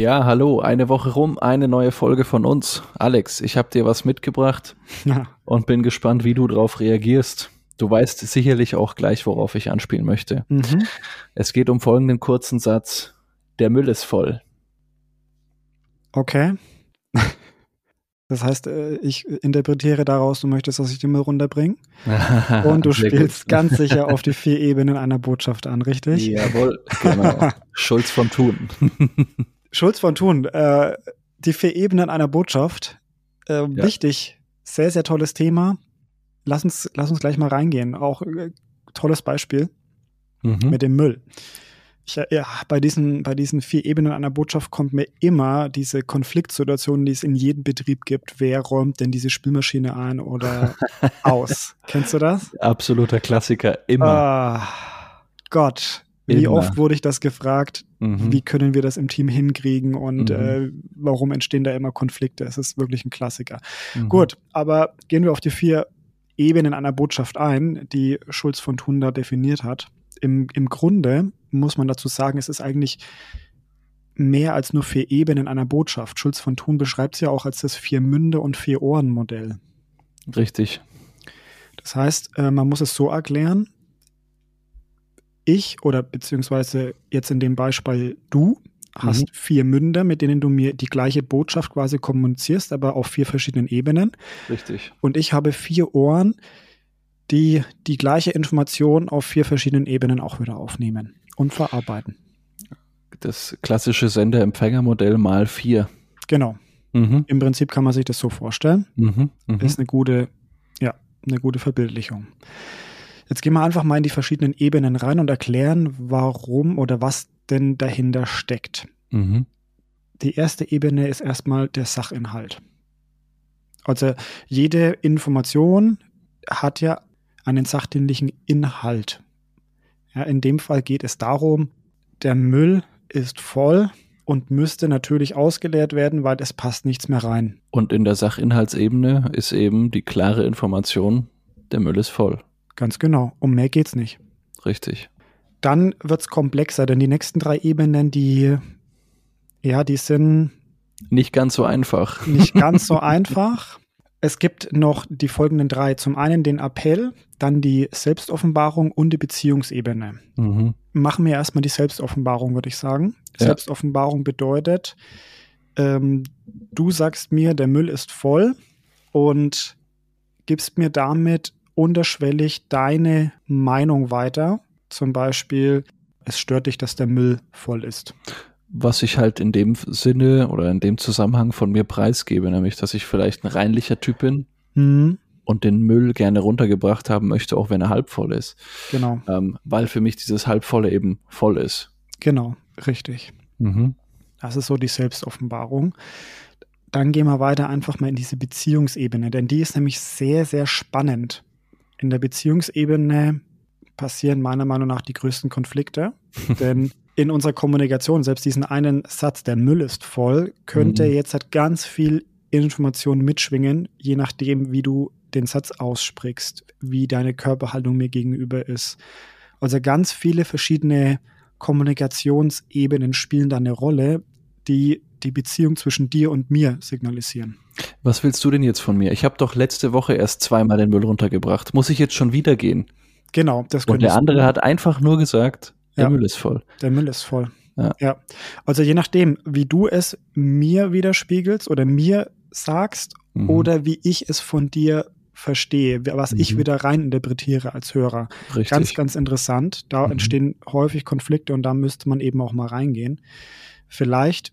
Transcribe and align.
Ja, 0.00 0.24
hallo, 0.24 0.60
eine 0.60 0.88
Woche 0.88 1.10
rum, 1.10 1.38
eine 1.38 1.68
neue 1.68 1.92
Folge 1.92 2.24
von 2.24 2.46
uns. 2.46 2.82
Alex, 2.98 3.42
ich 3.42 3.58
habe 3.58 3.68
dir 3.68 3.84
was 3.84 4.06
mitgebracht 4.06 4.74
Ja. 5.04 5.26
und 5.44 5.66
bin 5.66 5.82
gespannt, 5.82 6.24
wie 6.24 6.32
du 6.32 6.48
darauf 6.48 6.80
reagierst. 6.80 7.50
Du 7.76 7.90
weißt 7.90 8.20
sicherlich 8.20 8.74
auch 8.74 8.94
gleich, 8.94 9.26
worauf 9.26 9.56
ich 9.56 9.70
anspielen 9.70 10.06
möchte. 10.06 10.46
Mhm. 10.48 10.86
Es 11.34 11.52
geht 11.52 11.68
um 11.68 11.80
folgenden 11.80 12.18
kurzen 12.18 12.60
Satz. 12.60 13.12
Der 13.58 13.68
Müll 13.68 13.90
ist 13.90 14.04
voll. 14.04 14.40
Okay. 16.12 16.54
Das 18.28 18.44
heißt, 18.44 18.68
äh, 18.68 18.94
ich 18.98 19.26
interpretiere 19.26 20.04
daraus, 20.04 20.40
du 20.40 20.46
möchtest, 20.46 20.78
dass 20.78 20.92
ich 20.92 21.00
den 21.00 21.10
Müll 21.10 21.22
runterbringe. 21.22 21.74
Und 22.64 22.86
du 22.86 22.92
spielst 22.92 23.40
gut. 23.40 23.48
ganz 23.48 23.76
sicher 23.76 24.06
auf 24.08 24.22
die 24.22 24.34
vier 24.34 24.60
Ebenen 24.60 24.96
einer 24.96 25.18
Botschaft 25.18 25.66
an, 25.66 25.82
richtig? 25.82 26.28
Jawohl, 26.28 26.78
genau. 27.02 27.48
Schulz 27.72 28.08
von 28.08 28.30
Thun. 28.30 28.68
Schulz 29.72 30.00
von 30.00 30.14
Thun, 30.14 30.44
äh, 30.46 30.96
die 31.38 31.52
vier 31.52 31.76
Ebenen 31.76 32.10
einer 32.10 32.28
Botschaft. 32.28 32.98
Äh, 33.48 33.62
Ja. 33.62 33.68
Wichtig, 33.84 34.38
sehr, 34.64 34.90
sehr 34.90 35.04
tolles 35.04 35.34
Thema. 35.34 35.78
Lass 36.44 36.64
uns, 36.64 36.90
lass 36.94 37.10
uns 37.10 37.20
gleich 37.20 37.38
mal 37.38 37.48
reingehen. 37.48 37.94
Auch 37.94 38.22
äh, 38.22 38.50
tolles 38.94 39.22
Beispiel 39.22 39.68
Mhm. 40.42 40.70
mit 40.70 40.80
dem 40.82 40.96
Müll. 40.96 41.20
Ich, 42.06 42.16
äh, 42.16 42.24
ja, 42.30 42.46
bei, 42.66 42.80
diesen, 42.80 43.22
bei 43.22 43.34
diesen 43.34 43.60
vier 43.60 43.84
Ebenen 43.84 44.12
einer 44.12 44.30
Botschaft 44.30 44.70
kommt 44.70 44.92
mir 44.94 45.06
immer 45.20 45.68
diese 45.68 46.00
Konfliktsituation, 46.02 47.04
die 47.04 47.12
es 47.12 47.22
in 47.22 47.34
jedem 47.34 47.62
Betrieb 47.62 48.06
gibt. 48.06 48.40
Wer 48.40 48.60
räumt 48.60 49.00
denn 49.00 49.10
diese 49.10 49.28
Spülmaschine 49.30 49.94
ein 49.96 50.18
oder 50.18 50.74
aus? 51.22 51.76
Kennst 51.86 52.14
du 52.14 52.18
das? 52.18 52.56
Absoluter 52.58 53.20
Klassiker, 53.20 53.80
immer. 53.86 54.06
Ah, 54.06 54.68
Gott, 55.50 56.04
wie 56.38 56.44
Immer. 56.44 56.54
oft 56.54 56.76
wurde 56.76 56.94
ich 56.94 57.00
das 57.00 57.20
gefragt? 57.20 57.84
Mhm. 57.98 58.32
Wie 58.32 58.42
können 58.42 58.74
wir 58.74 58.82
das 58.82 58.96
im 58.96 59.08
Team 59.08 59.28
hinkriegen 59.28 59.94
und 59.94 60.30
Mhm. 60.30 60.36
äh, 60.36 60.70
warum 60.96 61.32
entstehen 61.32 61.64
da 61.64 61.74
immer 61.74 61.92
Konflikte? 61.92 62.44
Es 62.44 62.58
ist 62.58 62.78
wirklich 62.78 63.04
ein 63.04 63.10
Klassiker. 63.10 63.58
Mhm. 63.94 64.08
Gut, 64.08 64.36
aber 64.52 64.94
gehen 65.08 65.22
wir 65.24 65.32
auf 65.32 65.40
die 65.40 65.50
vier 65.50 65.86
Ebenen 66.36 66.72
einer 66.74 66.92
Botschaft 66.92 67.36
ein, 67.36 67.86
die 67.92 68.18
Schulz 68.30 68.60
von 68.60 68.76
Thun 68.76 69.00
da 69.00 69.10
definiert 69.10 69.62
hat. 69.64 69.88
Im, 70.20 70.46
Im 70.54 70.66
Grunde 70.68 71.32
muss 71.50 71.76
man 71.76 71.88
dazu 71.88 72.08
sagen, 72.08 72.38
es 72.38 72.48
ist 72.48 72.60
eigentlich 72.60 72.98
mehr 74.14 74.54
als 74.54 74.72
nur 74.72 74.82
vier 74.82 75.10
Ebenen 75.10 75.48
einer 75.48 75.64
Botschaft. 75.64 76.18
Schulz 76.18 76.40
von 76.40 76.56
Thun 76.56 76.78
beschreibt 76.78 77.14
es 77.16 77.20
ja 77.20 77.30
auch 77.30 77.46
als 77.46 77.60
das 77.60 77.74
Vier-Münde- 77.76 78.40
und 78.40 78.56
Vier-Ohren-Modell. 78.56 79.58
Richtig. 80.36 80.80
Das 81.82 81.96
heißt, 81.96 82.30
äh, 82.36 82.50
man 82.50 82.68
muss 82.68 82.80
es 82.82 82.94
so 82.94 83.08
erklären, 83.08 83.68
ich 85.44 85.76
oder 85.82 86.02
beziehungsweise 86.02 86.94
jetzt 87.10 87.30
in 87.30 87.40
dem 87.40 87.56
Beispiel 87.56 88.16
du 88.30 88.60
hast 88.96 89.22
Mhm. 89.22 89.26
vier 89.32 89.64
Münder, 89.64 90.04
mit 90.04 90.20
denen 90.20 90.40
du 90.40 90.48
mir 90.48 90.74
die 90.74 90.86
gleiche 90.86 91.22
Botschaft 91.22 91.70
quasi 91.72 91.98
kommunizierst, 91.98 92.72
aber 92.72 92.96
auf 92.96 93.06
vier 93.06 93.24
verschiedenen 93.24 93.68
Ebenen. 93.68 94.12
Richtig. 94.48 94.92
Und 95.00 95.16
ich 95.16 95.32
habe 95.32 95.52
vier 95.52 95.94
Ohren, 95.94 96.34
die 97.30 97.62
die 97.86 97.96
gleiche 97.96 98.32
Information 98.32 99.08
auf 99.08 99.24
vier 99.24 99.44
verschiedenen 99.44 99.86
Ebenen 99.86 100.18
auch 100.18 100.40
wieder 100.40 100.56
aufnehmen 100.56 101.14
und 101.36 101.54
verarbeiten. 101.54 102.16
Das 103.20 103.56
klassische 103.62 104.08
Sender-Empfänger-Modell 104.08 105.18
mal 105.18 105.46
vier. 105.46 105.88
Genau. 106.26 106.56
Mhm. 106.92 107.24
Im 107.28 107.38
Prinzip 107.38 107.70
kann 107.70 107.84
man 107.84 107.92
sich 107.92 108.04
das 108.04 108.18
so 108.18 108.28
vorstellen. 108.30 108.86
Mhm. 108.96 109.30
Mhm. 109.46 109.60
ist 109.60 109.78
eine 109.78 109.86
gute, 109.86 110.28
ja, 110.80 110.94
eine 111.28 111.38
gute 111.38 111.60
Verbildlichung. 111.60 112.26
Jetzt 113.30 113.42
gehen 113.42 113.52
wir 113.52 113.62
einfach 113.62 113.84
mal 113.84 113.96
in 113.96 114.02
die 114.02 114.10
verschiedenen 114.10 114.54
Ebenen 114.54 114.96
rein 114.96 115.20
und 115.20 115.30
erklären, 115.30 115.94
warum 115.96 116.78
oder 116.78 117.00
was 117.00 117.28
denn 117.48 117.78
dahinter 117.78 118.26
steckt. 118.26 118.88
Mhm. 119.10 119.46
Die 120.20 120.34
erste 120.34 120.70
Ebene 120.70 121.06
ist 121.06 121.20
erstmal 121.20 121.68
der 121.68 121.84
Sachinhalt. 121.84 122.60
Also 123.84 124.14
jede 124.48 124.90
Information 125.00 125.98
hat 126.50 126.80
ja 126.80 127.02
einen 127.44 127.64
sachdienlichen 127.64 128.32
Inhalt. 128.46 129.22
Ja, 130.12 130.24
in 130.24 130.40
dem 130.40 130.58
Fall 130.58 130.82
geht 130.82 131.04
es 131.04 131.16
darum, 131.16 131.70
der 132.22 132.34
Müll 132.34 132.82
ist 133.08 133.40
voll 133.40 133.90
und 134.24 134.50
müsste 134.50 134.88
natürlich 134.88 135.36
ausgeleert 135.36 135.92
werden, 135.92 136.24
weil 136.24 136.36
es 136.40 136.52
passt 136.52 136.84
nichts 136.84 137.08
mehr 137.08 137.22
rein. 137.22 137.60
Und 137.70 137.92
in 137.92 138.04
der 138.04 138.16
Sachinhaltsebene 138.16 139.30
ist 139.32 139.52
eben 139.52 139.92
die 139.92 140.02
klare 140.02 140.44
Information, 140.44 141.28
der 141.70 141.78
Müll 141.78 141.96
ist 141.96 142.08
voll. 142.08 142.42
Ganz 142.80 142.98
genau. 142.98 143.32
Um 143.40 143.52
mehr 143.54 143.68
geht's 143.68 143.94
nicht. 143.94 144.18
Richtig. 144.64 145.10
dann 145.60 145.94
wird's 146.02 146.28
komplexer, 146.28 146.86
denn 146.86 146.98
die 146.98 147.08
nächsten 147.08 147.38
drei 147.38 147.58
Ebenen, 147.58 148.10
die, 148.10 148.56
ja, 149.62 149.84
die 149.84 149.98
sind 149.98 150.52
Nicht 151.10 151.34
ganz 151.34 151.54
so 151.54 151.64
einfach. 151.64 152.26
nicht 152.26 152.54
ganz 152.54 152.86
so 152.86 152.98
einfach. 152.98 153.78
Es 154.22 154.38
gibt 154.38 154.72
noch 154.72 155.04
die 155.10 155.28
folgenden 155.28 155.68
drei. 155.68 155.92
Zum 155.92 156.16
einen 156.16 156.42
den 156.42 156.58
Appell, 156.58 157.12
dann 157.38 157.60
die 157.60 157.90
Selbstoffenbarung 157.92 158.92
und 158.92 159.10
die 159.10 159.18
Beziehungsebene. 159.18 160.18
Mhm. 160.36 160.74
Machen 160.94 161.26
wir 161.26 161.32
erstmal 161.32 161.60
die 161.60 161.68
Selbstoffenbarung, 161.68 162.54
würde 162.54 162.70
ich 162.70 162.76
sagen. 162.76 163.14
Ja. 163.38 163.46
Selbstoffenbarung 163.46 164.24
bedeutet, 164.24 164.96
ähm, 165.76 166.24
du 166.46 166.90
sagst 166.90 167.30
mir, 167.30 167.52
der 167.52 167.66
Müll 167.66 167.90
ist 167.90 168.10
voll 168.10 168.54
und 169.12 169.76
gibst 170.46 170.78
mir 170.78 170.88
damit 170.88 171.52
unterschwellig 171.74 172.68
deine 172.68 173.32
Meinung 173.46 174.10
weiter. 174.10 174.60
Zum 174.88 175.12
Beispiel, 175.12 175.84
es 176.24 176.38
stört 176.38 176.66
dich, 176.66 176.78
dass 176.78 176.96
der 176.96 177.06
Müll 177.06 177.40
voll 177.52 177.84
ist. 177.84 178.14
Was 178.68 179.02
ich 179.02 179.18
halt 179.18 179.40
in 179.40 179.50
dem 179.52 179.74
Sinne 179.74 180.48
oder 180.48 180.70
in 180.70 180.80
dem 180.80 180.96
Zusammenhang 180.98 181.52
von 181.52 181.72
mir 181.72 181.84
preisgebe, 181.84 182.50
nämlich, 182.50 182.76
dass 182.76 182.94
ich 182.94 183.04
vielleicht 183.06 183.44
ein 183.44 183.48
reinlicher 183.48 184.00
Typ 184.00 184.18
bin 184.18 184.46
Mhm, 184.74 185.18
und 185.44 185.64
den 185.64 185.80
Müll 185.80 186.12
gerne 186.12 186.38
runtergebracht 186.38 187.10
haben 187.10 187.26
möchte, 187.26 187.56
auch 187.56 187.70
wenn 187.70 187.80
er 187.80 187.88
halb 187.88 188.08
voll 188.08 188.32
ist. 188.32 188.54
genau, 188.92 189.20
Ähm, 189.26 189.58
weil 189.64 189.88
für 189.88 190.00
mich 190.00 190.14
dieses 190.14 190.46
halbvolle 190.46 190.90
eben 190.92 191.18
voll 191.28 191.56
ist. 191.58 191.90
genau, 192.20 192.54
richtig. 192.86 193.32
Mhm. 193.58 193.96
Das 194.40 194.54
ist 194.54 194.66
so 194.66 194.76
die 194.76 194.86
Selbstoffenbarung. 194.88 195.94
Dann 196.92 197.10
gehen 197.10 197.26
wir 197.26 197.40
weiter 197.40 197.68
einfach 197.68 197.98
mal 197.98 198.08
in 198.08 198.14
diese 198.14 198.36
Beziehungsebene, 198.36 199.30
denn 199.32 199.48
die 199.48 199.60
ist 199.60 199.74
nämlich 199.74 199.98
sehr, 200.00 200.44
sehr 200.44 200.66
spannend. 200.66 201.42
In 202.00 202.08
der 202.08 202.18
Beziehungsebene 202.18 203.40
passieren 203.96 204.40
meiner 204.40 204.64
Meinung 204.64 204.88
nach 204.88 205.02
die 205.02 205.12
größten 205.12 205.50
Konflikte, 205.50 206.14
denn 206.60 206.90
in 207.14 207.30
unserer 207.30 207.52
Kommunikation, 207.52 208.22
selbst 208.22 208.46
diesen 208.46 208.64
einen 208.64 209.02
Satz, 209.06 209.42
der 209.42 209.56
Müll 209.56 209.82
ist 209.82 210.04
voll, 210.04 210.54
könnte 210.64 211.06
Mhm. 211.06 211.12
jetzt 211.12 211.34
halt 211.34 211.50
ganz 211.50 211.84
viel 211.84 212.24
Information 212.50 213.18
mitschwingen, 213.18 213.88
je 213.98 214.16
nachdem, 214.16 214.72
wie 214.72 214.82
du 214.82 215.10
den 215.34 215.46
Satz 215.46 215.70
aussprichst, 215.72 216.64
wie 216.80 217.06
deine 217.06 217.34
Körperhaltung 217.34 217.96
mir 217.96 218.08
gegenüber 218.08 218.66
ist. 218.68 218.96
Also 219.60 219.80
ganz 219.80 220.12
viele 220.12 220.44
verschiedene 220.46 221.20
Kommunikationsebenen 221.58 223.12
spielen 223.12 223.50
da 223.50 223.58
eine 223.58 223.72
Rolle, 223.72 224.22
die 224.66 225.02
die 225.22 225.30
Beziehung 225.30 225.76
zwischen 225.76 226.08
dir 226.08 226.30
und 226.30 226.50
mir 226.50 226.78
signalisieren. 226.80 227.58
Was 228.02 228.22
willst 228.24 228.42
du 228.44 228.50
denn 228.50 228.62
jetzt 228.62 228.80
von 228.80 228.96
mir? 228.96 229.12
Ich 229.12 229.24
habe 229.24 229.34
doch 229.38 229.54
letzte 229.54 229.92
Woche 229.92 230.14
erst 230.14 230.40
zweimal 230.42 230.78
den 230.78 230.90
Müll 230.90 231.04
runtergebracht. 231.04 231.74
Muss 231.74 231.90
ich 231.90 231.98
jetzt 231.98 232.14
schon 232.14 232.32
wieder 232.32 232.56
gehen? 232.56 232.86
Genau, 233.32 233.66
das 233.70 233.84
Und 233.84 234.02
der 234.02 234.14
andere 234.14 234.42
hat 234.44 234.62
einfach 234.62 235.00
nur 235.00 235.18
gesagt, 235.18 235.74
der 235.96 236.04
Ja. 236.04 236.10
Müll 236.10 236.24
ist 236.24 236.36
voll. 236.36 236.62
Der 236.82 236.90
Müll 236.90 237.08
ist 237.08 237.22
voll. 237.22 237.50
Ja. 237.98 238.16
Also 238.66 238.82
je 238.82 238.92
nachdem, 238.94 239.38
wie 239.46 239.64
du 239.64 239.86
es 239.86 240.18
mir 240.34 240.92
widerspiegelst 240.92 241.70
oder 241.70 241.84
mir 241.86 242.30
sagst 242.50 243.14
Mhm. 243.34 243.48
oder 243.48 243.84
wie 243.86 244.00
ich 244.02 244.28
es 244.28 244.40
von 244.40 244.70
dir 244.70 245.06
verstehe, 245.32 246.04
was 246.04 246.32
ich 246.32 246.54
Mhm. 246.54 246.58
wieder 246.58 246.76
reininterpretiere 246.76 247.72
als 247.72 247.94
Hörer. 247.94 248.28
Richtig. 248.48 248.68
Ganz, 248.70 248.92
ganz 248.94 249.14
interessant. 249.14 249.90
Da 249.92 250.04
Mhm. 250.06 250.12
entstehen 250.12 250.54
häufig 250.70 251.04
Konflikte 251.06 251.54
und 251.54 251.62
da 251.62 251.72
müsste 251.72 252.08
man 252.08 252.20
eben 252.20 252.42
auch 252.42 252.52
mal 252.52 252.66
reingehen. 252.66 253.20
Vielleicht, 253.88 254.52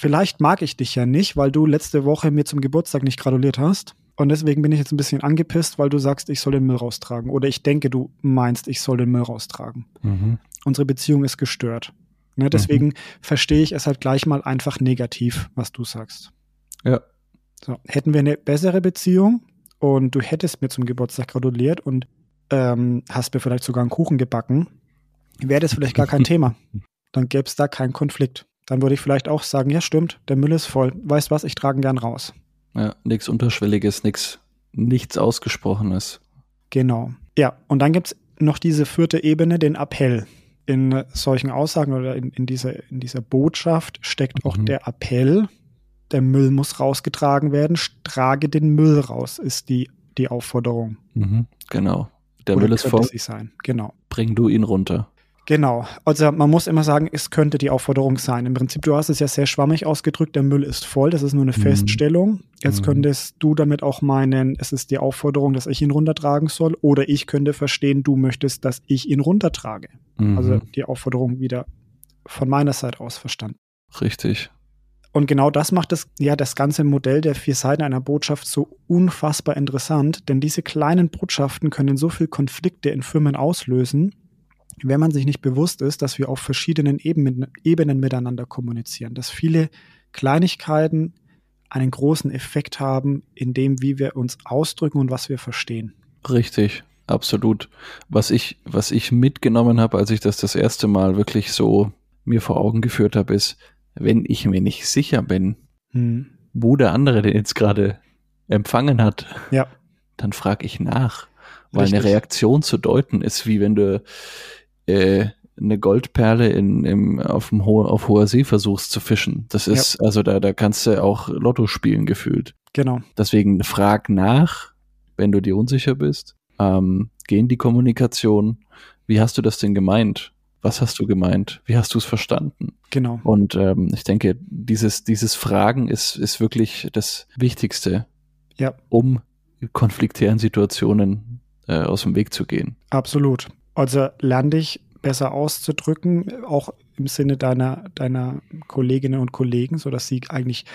vielleicht 0.00 0.40
mag 0.40 0.62
ich 0.62 0.76
dich 0.76 0.94
ja 0.94 1.04
nicht, 1.04 1.36
weil 1.36 1.52
du 1.52 1.66
letzte 1.66 2.04
Woche 2.04 2.30
mir 2.30 2.44
zum 2.44 2.60
Geburtstag 2.60 3.02
nicht 3.02 3.20
gratuliert 3.20 3.58
hast. 3.58 3.94
Und 4.16 4.30
deswegen 4.30 4.62
bin 4.62 4.72
ich 4.72 4.78
jetzt 4.78 4.92
ein 4.92 4.96
bisschen 4.96 5.22
angepisst, 5.22 5.78
weil 5.78 5.88
du 5.88 5.98
sagst, 5.98 6.28
ich 6.30 6.40
soll 6.40 6.52
den 6.52 6.66
Müll 6.66 6.76
raustragen. 6.76 7.30
Oder 7.30 7.48
ich 7.48 7.62
denke, 7.62 7.90
du 7.90 8.10
meinst, 8.20 8.68
ich 8.68 8.80
soll 8.80 8.96
den 8.96 9.10
Müll 9.10 9.22
raustragen. 9.22 9.86
Mhm. 10.02 10.38
Unsere 10.64 10.84
Beziehung 10.84 11.24
ist 11.24 11.38
gestört. 11.38 11.92
Ne, 12.36 12.48
deswegen 12.48 12.94
verstehe 13.20 13.62
ich 13.62 13.72
es 13.72 13.86
halt 13.86 14.00
gleich 14.00 14.24
mal 14.24 14.42
einfach 14.42 14.80
negativ, 14.80 15.50
was 15.54 15.72
du 15.72 15.84
sagst. 15.84 16.32
Ja. 16.84 17.00
So, 17.62 17.78
hätten 17.86 18.14
wir 18.14 18.20
eine 18.20 18.36
bessere 18.36 18.80
Beziehung 18.80 19.42
und 19.78 20.14
du 20.14 20.20
hättest 20.20 20.62
mir 20.62 20.68
zum 20.68 20.86
Geburtstag 20.86 21.28
gratuliert 21.28 21.80
und 21.80 22.06
ähm, 22.50 23.02
hast 23.10 23.34
mir 23.34 23.40
vielleicht 23.40 23.64
sogar 23.64 23.82
einen 23.82 23.90
Kuchen 23.90 24.16
gebacken, 24.16 24.68
wäre 25.38 25.60
das 25.60 25.74
vielleicht 25.74 25.96
gar 25.96 26.06
kein 26.06 26.24
Thema. 26.24 26.54
Dann 27.12 27.28
gäbe 27.28 27.44
es 27.46 27.56
da 27.56 27.68
keinen 27.68 27.92
Konflikt. 27.92 28.46
Dann 28.70 28.82
würde 28.82 28.94
ich 28.94 29.00
vielleicht 29.00 29.28
auch 29.28 29.42
sagen, 29.42 29.68
ja 29.70 29.80
stimmt, 29.80 30.20
der 30.28 30.36
Müll 30.36 30.52
ist 30.52 30.66
voll. 30.66 30.92
Weißt 31.02 31.32
was, 31.32 31.42
ich 31.42 31.56
trage 31.56 31.78
ihn 31.78 31.82
gern 31.82 31.98
raus. 31.98 32.32
Ja, 32.76 32.94
nichts 33.02 33.28
Unterschwelliges, 33.28 34.04
nix, 34.04 34.38
nichts 34.70 35.18
Ausgesprochenes. 35.18 36.20
Genau. 36.70 37.10
Ja, 37.36 37.54
und 37.66 37.80
dann 37.80 37.92
gibt 37.92 38.06
es 38.06 38.16
noch 38.38 38.58
diese 38.58 38.86
vierte 38.86 39.24
Ebene, 39.24 39.58
den 39.58 39.74
Appell. 39.74 40.24
in 40.66 41.02
solchen 41.12 41.50
Aussagen 41.50 41.94
oder 41.94 42.14
in, 42.14 42.30
in, 42.30 42.46
dieser, 42.46 42.88
in 42.92 43.00
dieser 43.00 43.20
Botschaft 43.20 43.98
steckt 44.02 44.44
auch 44.44 44.56
mhm. 44.56 44.66
der 44.66 44.86
Appell, 44.86 45.48
der 46.12 46.20
Müll 46.20 46.52
muss 46.52 46.78
rausgetragen 46.78 47.50
werden, 47.50 47.76
trage 48.04 48.48
den 48.48 48.76
Müll 48.76 49.00
raus, 49.00 49.40
ist 49.40 49.68
die, 49.68 49.90
die 50.16 50.28
Aufforderung. 50.28 50.96
Mhm, 51.14 51.46
genau. 51.70 52.08
Der 52.46 52.56
Oder 52.56 52.66
Müll 52.66 52.74
ist 52.74 52.86
voll. 52.86 53.04
Sein. 53.16 53.50
Genau. 53.64 53.94
Bring 54.10 54.36
du 54.36 54.48
ihn 54.48 54.62
runter. 54.62 55.08
Genau. 55.46 55.86
Also 56.04 56.30
man 56.30 56.48
muss 56.48 56.66
immer 56.66 56.84
sagen, 56.84 57.08
es 57.10 57.30
könnte 57.30 57.58
die 57.58 57.70
Aufforderung 57.70 58.18
sein. 58.18 58.46
Im 58.46 58.54
Prinzip, 58.54 58.82
du 58.82 58.94
hast 58.94 59.08
es 59.08 59.18
ja 59.18 59.26
sehr 59.26 59.46
schwammig 59.46 59.86
ausgedrückt, 59.86 60.36
der 60.36 60.42
Müll 60.42 60.62
ist 60.62 60.84
voll, 60.84 61.10
das 61.10 61.22
ist 61.22 61.32
nur 61.32 61.42
eine 61.42 61.56
mhm. 61.56 61.62
Feststellung. 61.62 62.40
Jetzt 62.62 62.80
mhm. 62.80 62.84
könntest 62.84 63.36
du 63.38 63.54
damit 63.54 63.82
auch 63.82 64.02
meinen, 64.02 64.56
es 64.58 64.72
ist 64.72 64.90
die 64.90 64.98
Aufforderung, 64.98 65.52
dass 65.52 65.66
ich 65.66 65.82
ihn 65.82 65.90
runtertragen 65.90 66.48
soll. 66.48 66.76
Oder 66.82 67.08
ich 67.08 67.26
könnte 67.26 67.52
verstehen, 67.52 68.02
du 68.02 68.16
möchtest, 68.16 68.64
dass 68.64 68.82
ich 68.86 69.08
ihn 69.08 69.20
runtertrage. 69.20 69.88
Mhm. 70.18 70.36
Also 70.36 70.58
die 70.74 70.84
Aufforderung 70.84 71.40
wieder 71.40 71.66
von 72.26 72.48
meiner 72.48 72.72
Seite 72.72 73.00
aus 73.00 73.18
verstanden. 73.18 73.56
Richtig. 74.00 74.50
Und 75.12 75.26
genau 75.26 75.50
das 75.50 75.72
macht 75.72 75.90
das, 75.90 76.06
ja, 76.18 76.36
das 76.36 76.54
ganze 76.54 76.84
Modell 76.84 77.20
der 77.20 77.34
vier 77.34 77.56
Seiten 77.56 77.82
einer 77.82 78.00
Botschaft 78.00 78.46
so 78.46 78.78
unfassbar 78.86 79.56
interessant, 79.56 80.28
denn 80.28 80.40
diese 80.40 80.62
kleinen 80.62 81.08
Botschaften 81.08 81.70
können 81.70 81.96
so 81.96 82.08
viel 82.08 82.28
Konflikte 82.28 82.90
in 82.90 83.02
Firmen 83.02 83.34
auslösen, 83.34 84.14
wenn 84.84 85.00
man 85.00 85.10
sich 85.10 85.26
nicht 85.26 85.40
bewusst 85.40 85.82
ist, 85.82 86.02
dass 86.02 86.18
wir 86.18 86.28
auf 86.28 86.38
verschiedenen 86.38 86.98
Ebenen, 86.98 87.46
Ebenen 87.64 88.00
miteinander 88.00 88.46
kommunizieren, 88.46 89.14
dass 89.14 89.30
viele 89.30 89.70
Kleinigkeiten 90.12 91.14
einen 91.68 91.90
großen 91.90 92.30
Effekt 92.30 92.80
haben 92.80 93.22
in 93.34 93.54
dem, 93.54 93.80
wie 93.80 93.98
wir 93.98 94.16
uns 94.16 94.38
ausdrücken 94.44 94.98
und 94.98 95.10
was 95.10 95.28
wir 95.28 95.38
verstehen. 95.38 95.94
Richtig, 96.28 96.82
absolut. 97.06 97.68
Was 98.08 98.30
ich, 98.30 98.58
was 98.64 98.90
ich 98.90 99.12
mitgenommen 99.12 99.80
habe, 99.80 99.98
als 99.98 100.10
ich 100.10 100.20
das 100.20 100.36
das 100.36 100.54
erste 100.54 100.88
Mal 100.88 101.16
wirklich 101.16 101.52
so 101.52 101.92
mir 102.24 102.40
vor 102.40 102.56
Augen 102.56 102.80
geführt 102.80 103.16
habe, 103.16 103.34
ist, 103.34 103.56
wenn 103.94 104.24
ich 104.26 104.46
mir 104.46 104.60
nicht 104.60 104.86
sicher 104.86 105.22
bin, 105.22 105.56
hm. 105.92 106.26
wo 106.52 106.76
der 106.76 106.92
andere 106.92 107.22
den 107.22 107.34
jetzt 107.34 107.54
gerade 107.54 107.98
empfangen 108.48 109.02
hat, 109.02 109.26
ja. 109.50 109.66
dann 110.16 110.32
frage 110.32 110.66
ich 110.66 110.80
nach. 110.80 111.28
Weil 111.72 111.84
Richtig. 111.84 112.00
eine 112.00 112.08
Reaktion 112.08 112.62
zu 112.62 112.78
deuten 112.78 113.22
ist, 113.22 113.46
wie 113.46 113.60
wenn 113.60 113.76
du 113.76 114.02
äh, 114.90 115.30
eine 115.58 115.78
Goldperle 115.78 116.48
in, 116.48 116.84
im, 116.84 117.20
auf, 117.20 117.50
dem 117.50 117.66
Ho 117.66 117.84
auf 117.84 118.08
hoher 118.08 118.26
See 118.26 118.44
versuchst 118.44 118.90
zu 118.90 119.00
fischen. 119.00 119.46
Das 119.50 119.68
ist, 119.68 119.98
ja. 120.00 120.06
also 120.06 120.22
da, 120.22 120.40
da 120.40 120.52
kannst 120.52 120.86
du 120.86 121.02
auch 121.02 121.28
Lotto 121.28 121.66
spielen 121.66 122.06
gefühlt. 122.06 122.54
Genau. 122.72 123.00
Deswegen 123.18 123.62
frag 123.62 124.08
nach, 124.08 124.72
wenn 125.16 125.32
du 125.32 125.40
dir 125.40 125.56
unsicher 125.56 125.94
bist. 125.94 126.36
Ähm, 126.58 127.10
geh 127.26 127.38
in 127.38 127.48
die 127.48 127.56
Kommunikation. 127.56 128.58
Wie 129.06 129.20
hast 129.20 129.36
du 129.36 129.42
das 129.42 129.58
denn 129.58 129.74
gemeint? 129.74 130.32
was 130.62 130.80
hast 130.80 130.98
du 130.98 131.06
gemeint? 131.06 131.62
Wie 131.64 131.76
hast 131.76 131.94
du 131.94 131.98
es 131.98 132.04
verstanden? 132.04 132.74
Genau. 132.90 133.20
Und 133.24 133.54
ähm, 133.54 133.90
ich 133.94 134.04
denke, 134.04 134.36
dieses, 134.40 135.04
dieses 135.04 135.34
Fragen 135.34 135.88
ist, 135.88 136.16
ist 136.16 136.40
wirklich 136.40 136.88
das 136.92 137.26
Wichtigste, 137.36 138.06
ja. 138.56 138.74
um 138.88 139.20
konfliktären 139.72 140.38
Situationen 140.38 141.40
äh, 141.66 141.80
aus 141.80 142.02
dem 142.02 142.14
Weg 142.14 142.32
zu 142.32 142.44
gehen. 142.46 142.76
Absolut. 142.90 143.48
Also 143.74 144.08
lerne 144.20 144.50
dich 144.50 144.80
besser 145.02 145.32
auszudrücken, 145.32 146.44
auch 146.44 146.70
im 146.96 147.06
Sinne 147.06 147.36
deiner, 147.36 147.84
deiner 147.94 148.42
Kolleginnen 148.66 149.20
und 149.20 149.32
Kollegen, 149.32 149.78
sodass 149.78 150.06
sie 150.06 150.20
eigentlich 150.28 150.66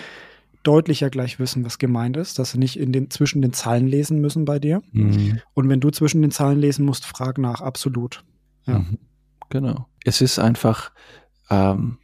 deutlicher 0.62 1.10
gleich 1.10 1.38
wissen, 1.38 1.64
was 1.64 1.78
gemeint 1.78 2.16
ist, 2.16 2.40
dass 2.40 2.50
sie 2.50 2.58
nicht 2.58 2.78
in 2.78 2.92
den, 2.92 3.10
zwischen 3.10 3.40
den 3.40 3.52
Zeilen 3.52 3.86
lesen 3.86 4.20
müssen 4.20 4.44
bei 4.44 4.58
dir. 4.58 4.82
Mhm. 4.90 5.40
Und 5.54 5.68
wenn 5.68 5.78
du 5.78 5.90
zwischen 5.90 6.22
den 6.22 6.32
Zeilen 6.32 6.58
lesen 6.58 6.84
musst, 6.84 7.04
frag 7.04 7.38
nach, 7.38 7.60
absolut. 7.60 8.24
Ja. 8.66 8.80
Mhm. 8.80 8.98
Genau. 9.48 9.86
Es 10.04 10.20
ist 10.20 10.40
einfach 10.40 10.90
ähm, 11.50 11.98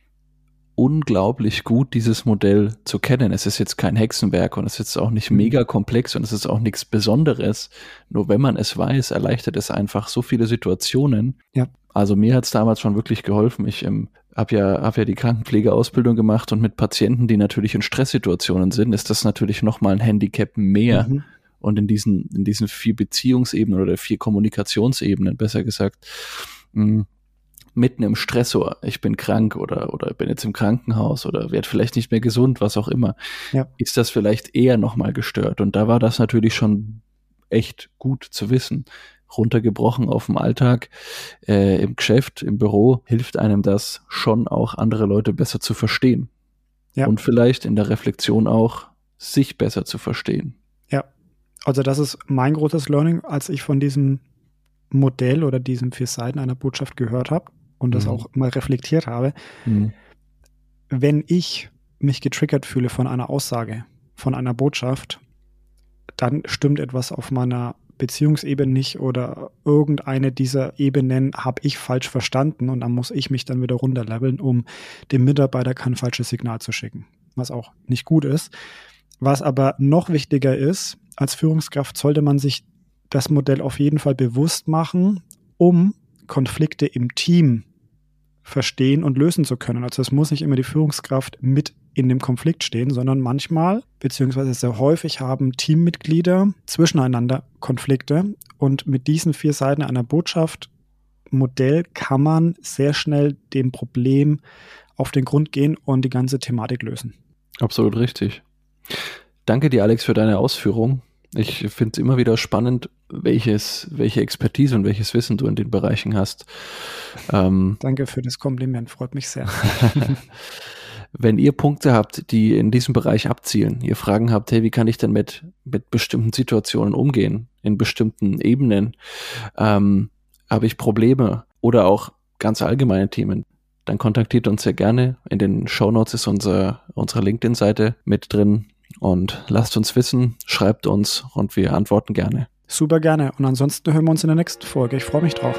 unglaublich 0.75 1.65
gut, 1.65 1.95
dieses 1.95 2.25
Modell 2.25 2.75
zu 2.85 2.99
kennen. 2.99 3.33
Es 3.33 3.47
ist 3.47 3.59
jetzt 3.59 3.77
kein 3.77 3.97
Hexenwerk 3.97 4.57
und 4.57 4.67
es 4.67 4.81
ist 4.81 4.97
auch 4.97 5.11
nicht 5.11 5.31
mhm. 5.31 5.37
mega 5.39 5.65
komplex 5.65 6.17
und 6.17 6.23
es 6.23 6.33
ist 6.33 6.47
auch 6.47 6.61
nichts 6.61 6.85
Besonderes. 6.85 7.71
Nur 8.09 8.29
wenn 8.29 8.41
man 8.41 8.57
es 8.57 8.77
weiß, 8.77 9.11
erleichtert 9.11 9.57
es 9.57 9.71
einfach 9.71 10.09
so 10.09 10.23
viele 10.23 10.47
Situationen. 10.47 11.39
Ja. 11.55 11.67
Also 11.95 12.17
mir 12.17 12.35
hat 12.35 12.45
es 12.45 12.51
damals 12.51 12.81
schon 12.81 12.95
wirklich 12.95 13.23
geholfen. 13.23 13.69
Ich 13.69 13.85
ähm, 13.85 14.09
habe 14.35 14.57
ja, 14.57 14.81
hab 14.81 14.97
ja 14.97 15.05
die 15.05 15.15
Krankenpflegeausbildung 15.15 16.17
gemacht 16.17 16.53
und 16.53 16.63
mit 16.63 16.77
Patienten, 16.77 17.29
die 17.29 17.37
natürlich 17.37 17.75
in 17.75 17.83
Stresssituationen 17.83 18.71
sind, 18.71 18.95
ist 18.95 19.11
das 19.11 19.25
natürlich 19.25 19.63
nochmal 19.63 19.93
ein 19.93 20.01
Handicap 20.01 20.57
mehr. 20.57 21.07
Mhm. 21.09 21.25
Und 21.61 21.79
in 21.79 21.87
diesen, 21.87 22.29
in 22.35 22.45
diesen 22.45 22.67
vier 22.67 22.97
Beziehungsebenen 22.97 23.81
oder 23.81 23.97
vier 23.97 24.19
Kommunikationsebenen, 24.19 25.37
besser 25.37 25.63
gesagt, 25.63 26.07
mh, 26.73 26.85
mm, 26.85 27.07
mitten 27.75 28.03
im 28.03 28.15
Stressor, 28.15 28.77
ich 28.83 29.01
bin 29.01 29.17
krank 29.17 29.57
oder, 29.57 29.95
oder 29.95 30.13
bin 30.15 30.29
jetzt 30.29 30.45
im 30.45 30.53
Krankenhaus 30.53 31.27
oder 31.27 31.51
werde 31.51 31.69
vielleicht 31.69 31.97
nicht 31.97 32.11
mehr 32.11 32.21
gesund, 32.21 32.61
was 32.61 32.77
auch 32.77 32.89
immer, 32.89 33.17
ja. 33.53 33.67
ist 33.79 33.97
das 33.97 34.11
vielleicht 34.11 34.55
eher 34.55 34.77
nochmal 34.77 35.13
gestört. 35.13 35.61
Und 35.61 35.75
da 35.75 35.89
war 35.89 35.99
das 35.99 36.19
natürlich 36.19 36.55
schon 36.55 37.01
echt 37.49 37.91
gut 37.99 38.25
zu 38.25 38.51
wissen. 38.51 38.85
Runtergebrochen 39.37 40.11
auf 40.11 40.27
dem 40.27 40.37
Alltag, 40.37 40.91
äh, 41.49 41.83
im 41.83 41.97
Geschäft, 41.97 42.43
im 42.43 42.59
Büro, 42.59 43.03
hilft 43.07 43.39
einem 43.39 43.63
das 43.63 44.03
schon 44.09 44.47
auch, 44.47 44.75
andere 44.75 45.07
Leute 45.07 45.33
besser 45.33 45.61
zu 45.61 45.73
verstehen. 45.73 46.29
Ja. 46.95 47.07
Und 47.07 47.23
vielleicht 47.23 47.65
in 47.65 47.75
der 47.75 47.89
Reflexion 47.89 48.47
auch, 48.47 48.89
sich 49.17 49.57
besser 49.57 49.87
zu 49.87 49.97
verstehen. 49.97 50.57
Ja, 50.91 51.05
also 51.65 51.83
das 51.83 51.99
ist 51.99 52.19
mein 52.27 52.55
großes 52.55 52.91
Learning, 52.91 53.25
als 53.25 53.49
ich 53.49 53.63
von 53.63 53.81
diesem 53.81 54.21
Modell 54.91 55.45
oder 55.45 55.59
diesen 55.59 55.93
vier 55.93 56.09
Seiten 56.09 56.39
einer 56.39 56.57
Botschaft 56.57 56.99
gehört 56.99 57.31
habe 57.31 57.51
und 57.83 57.93
das 57.95 58.07
mhm. 58.07 58.13
auch 58.13 58.27
mal 58.35 58.49
reflektiert 58.49 59.07
habe, 59.07 59.35
mhm. 59.67 59.93
wenn 60.89 61.25
ich 61.27 61.69
mich 61.99 62.21
getriggert 62.21 62.65
fühle 62.65 62.89
von 62.89 63.07
einer 63.07 63.29
Aussage, 63.29 63.85
von 64.15 64.35
einer 64.35 64.55
Botschaft, 64.55 65.21
dann 66.17 66.43
stimmt 66.47 66.79
etwas 66.79 67.11
auf 67.11 67.31
meiner 67.31 67.75
Beziehungsebene 67.99 68.73
nicht 68.73 69.01
oder 69.01 69.51
irgendeine 69.65 70.33
dieser 70.33 70.79
Ebenen 70.79 71.33
habe 71.37 71.61
ich 71.65 71.77
falsch 71.79 72.09
verstanden 72.09 72.69
und 72.69 72.81
dann 72.81 72.93
muss 72.93 73.11
ich 73.11 73.31
mich 73.31 73.45
dann 73.45 73.61
wieder 73.63 73.77
runterleveln, 73.77 74.41
um 74.41 74.65
dem 75.11 75.25
Mitarbeiter 75.25 75.75
kein 75.75 75.97
falsches 75.97 76.29
Signal 76.29 76.61
zu 76.61 76.73
schicken, 76.73 77.07
was 77.35 77.51
auch 77.51 77.73
nicht 77.87 78.05
gut 78.05 78.25
ist. 78.25 78.53
Was 79.21 79.43
aber 79.43 79.75
noch 79.79 80.09
wichtiger 80.09 80.57
ist, 80.57 80.99
als 81.17 81.35
Führungskraft 81.35 81.97
sollte 81.97 82.23
man 82.23 82.39
sich 82.39 82.65
das 83.11 83.29
Modell 83.29 83.61
auf 83.61 83.79
jeden 83.79 83.99
Fall 83.99 84.15
bewusst 84.15 84.67
machen, 84.69 85.21
um 85.59 85.95
Konflikte 86.27 86.87
im 86.87 87.15
Team 87.15 87.65
verstehen 88.43 89.05
und 89.05 89.19
lösen 89.19 89.45
zu 89.45 89.57
können. 89.57 89.85
Also 89.85 90.03
es 90.03 90.13
muss 90.13 90.31
nicht 90.31 90.43
immer 90.43 90.57
die 90.57 90.63
Führungskraft 90.63 91.39
mit 91.41 91.75
in 91.95 92.09
dem 92.09 92.21
Konflikt 92.21 92.65
stehen, 92.65 92.91
sondern 92.91 93.21
manchmal, 93.21 93.83
beziehungsweise 94.01 94.55
sehr 94.55 94.79
häufig 94.79 95.21
haben 95.21 95.53
Teammitglieder 95.53 96.53
zwischeneinander 96.67 97.45
Konflikte 97.61 98.35
und 98.59 98.87
mit 98.87 99.07
diesen 99.07 99.35
vier 99.35 99.53
Seiten 99.53 99.83
einer 99.83 100.03
Botschaft 100.03 100.71
Modell 101.31 101.85
kann 101.95 102.23
man 102.23 102.55
sehr 102.61 102.93
schnell 102.93 103.37
dem 103.55 103.73
Problem 103.73 104.41
auf 104.97 105.13
den 105.13 105.25
Grund 105.25 105.51
gehen 105.51 105.77
und 105.85 106.05
die 106.05 106.11
ganze 106.11 106.39
Thematik 106.39 106.83
lösen. 106.83 107.15
Absolut 107.61 107.97
richtig. 107.97 108.43
Danke 109.47 109.71
dir, 109.71 109.83
Alex, 109.83 110.05
für 110.05 110.15
deine 110.15 110.39
Ausführung. 110.39 111.01
Ich 111.35 111.67
finde 111.71 111.93
es 111.95 111.99
immer 111.99 112.19
wieder 112.19 112.37
spannend, 112.37 112.91
welches, 113.09 113.89
welche 113.91 114.21
Expertise 114.21 114.75
und 114.75 114.85
welches 114.85 115.15
Wissen 115.15 115.39
du 115.39 115.47
in 115.47 115.55
den 115.55 115.71
Bereichen 115.71 116.15
hast. 116.15 116.45
Ähm, 117.33 117.79
Danke 117.81 118.07
für 118.07 118.21
das 118.21 118.39
Kompliment, 118.39 118.91
freut 118.91 119.15
mich 119.15 119.29
sehr. 119.29 119.49
Wenn 121.13 121.39
ihr 121.39 121.53
Punkte 121.53 121.93
habt, 121.93 122.31
die 122.33 122.57
in 122.57 122.71
diesem 122.71 122.95
Bereich 122.95 123.29
abzielen, 123.29 123.81
ihr 123.83 123.97
Fragen 123.97 124.31
habt, 124.31 124.51
hey, 124.51 124.63
wie 124.63 124.71
kann 124.71 124.87
ich 124.87 124.97
denn 124.97 125.13
mit, 125.13 125.45
mit 125.65 125.91
bestimmten 125.91 126.33
Situationen 126.33 126.95
umgehen, 126.95 127.49
in 127.63 127.77
bestimmten 127.77 128.41
Ebenen, 128.41 128.97
ähm, 129.57 130.11
habe 130.51 130.67
ich 130.67 130.79
Probleme 130.79 131.45
oder 131.61 131.87
auch 131.87 132.13
ganz 132.39 132.63
allgemeine 132.63 133.09
Themen, 133.09 133.45
dann 133.85 133.99
kontaktiert 133.99 134.49
uns 134.49 134.63
sehr 134.63 134.73
gerne. 134.73 135.17
In 135.29 135.39
den 135.39 135.69
Show 135.69 135.91
Notes 135.91 136.15
ist 136.15 136.27
unser, 136.27 136.83
unsere 136.95 137.21
LinkedIn-Seite 137.21 137.95
mit 138.05 138.33
drin 138.33 138.67
und 139.01 139.45
lasst 139.49 139.77
uns 139.77 139.97
wissen, 139.97 140.37
schreibt 140.47 140.87
uns 140.87 141.25
und 141.35 141.57
wir 141.57 141.75
antworten 141.75 142.15
gerne. 142.15 142.49
Super 142.67 143.01
gerne. 143.01 143.33
Und 143.39 143.45
ansonsten 143.45 143.93
hören 143.93 144.05
wir 144.05 144.11
uns 144.11 144.25
in 144.25 144.29
der 144.29 144.37
nächsten 144.37 144.67
Folge. 144.67 144.97
Ich 144.97 145.05
freue 145.05 145.23
mich 145.23 145.35
drauf. 145.35 145.59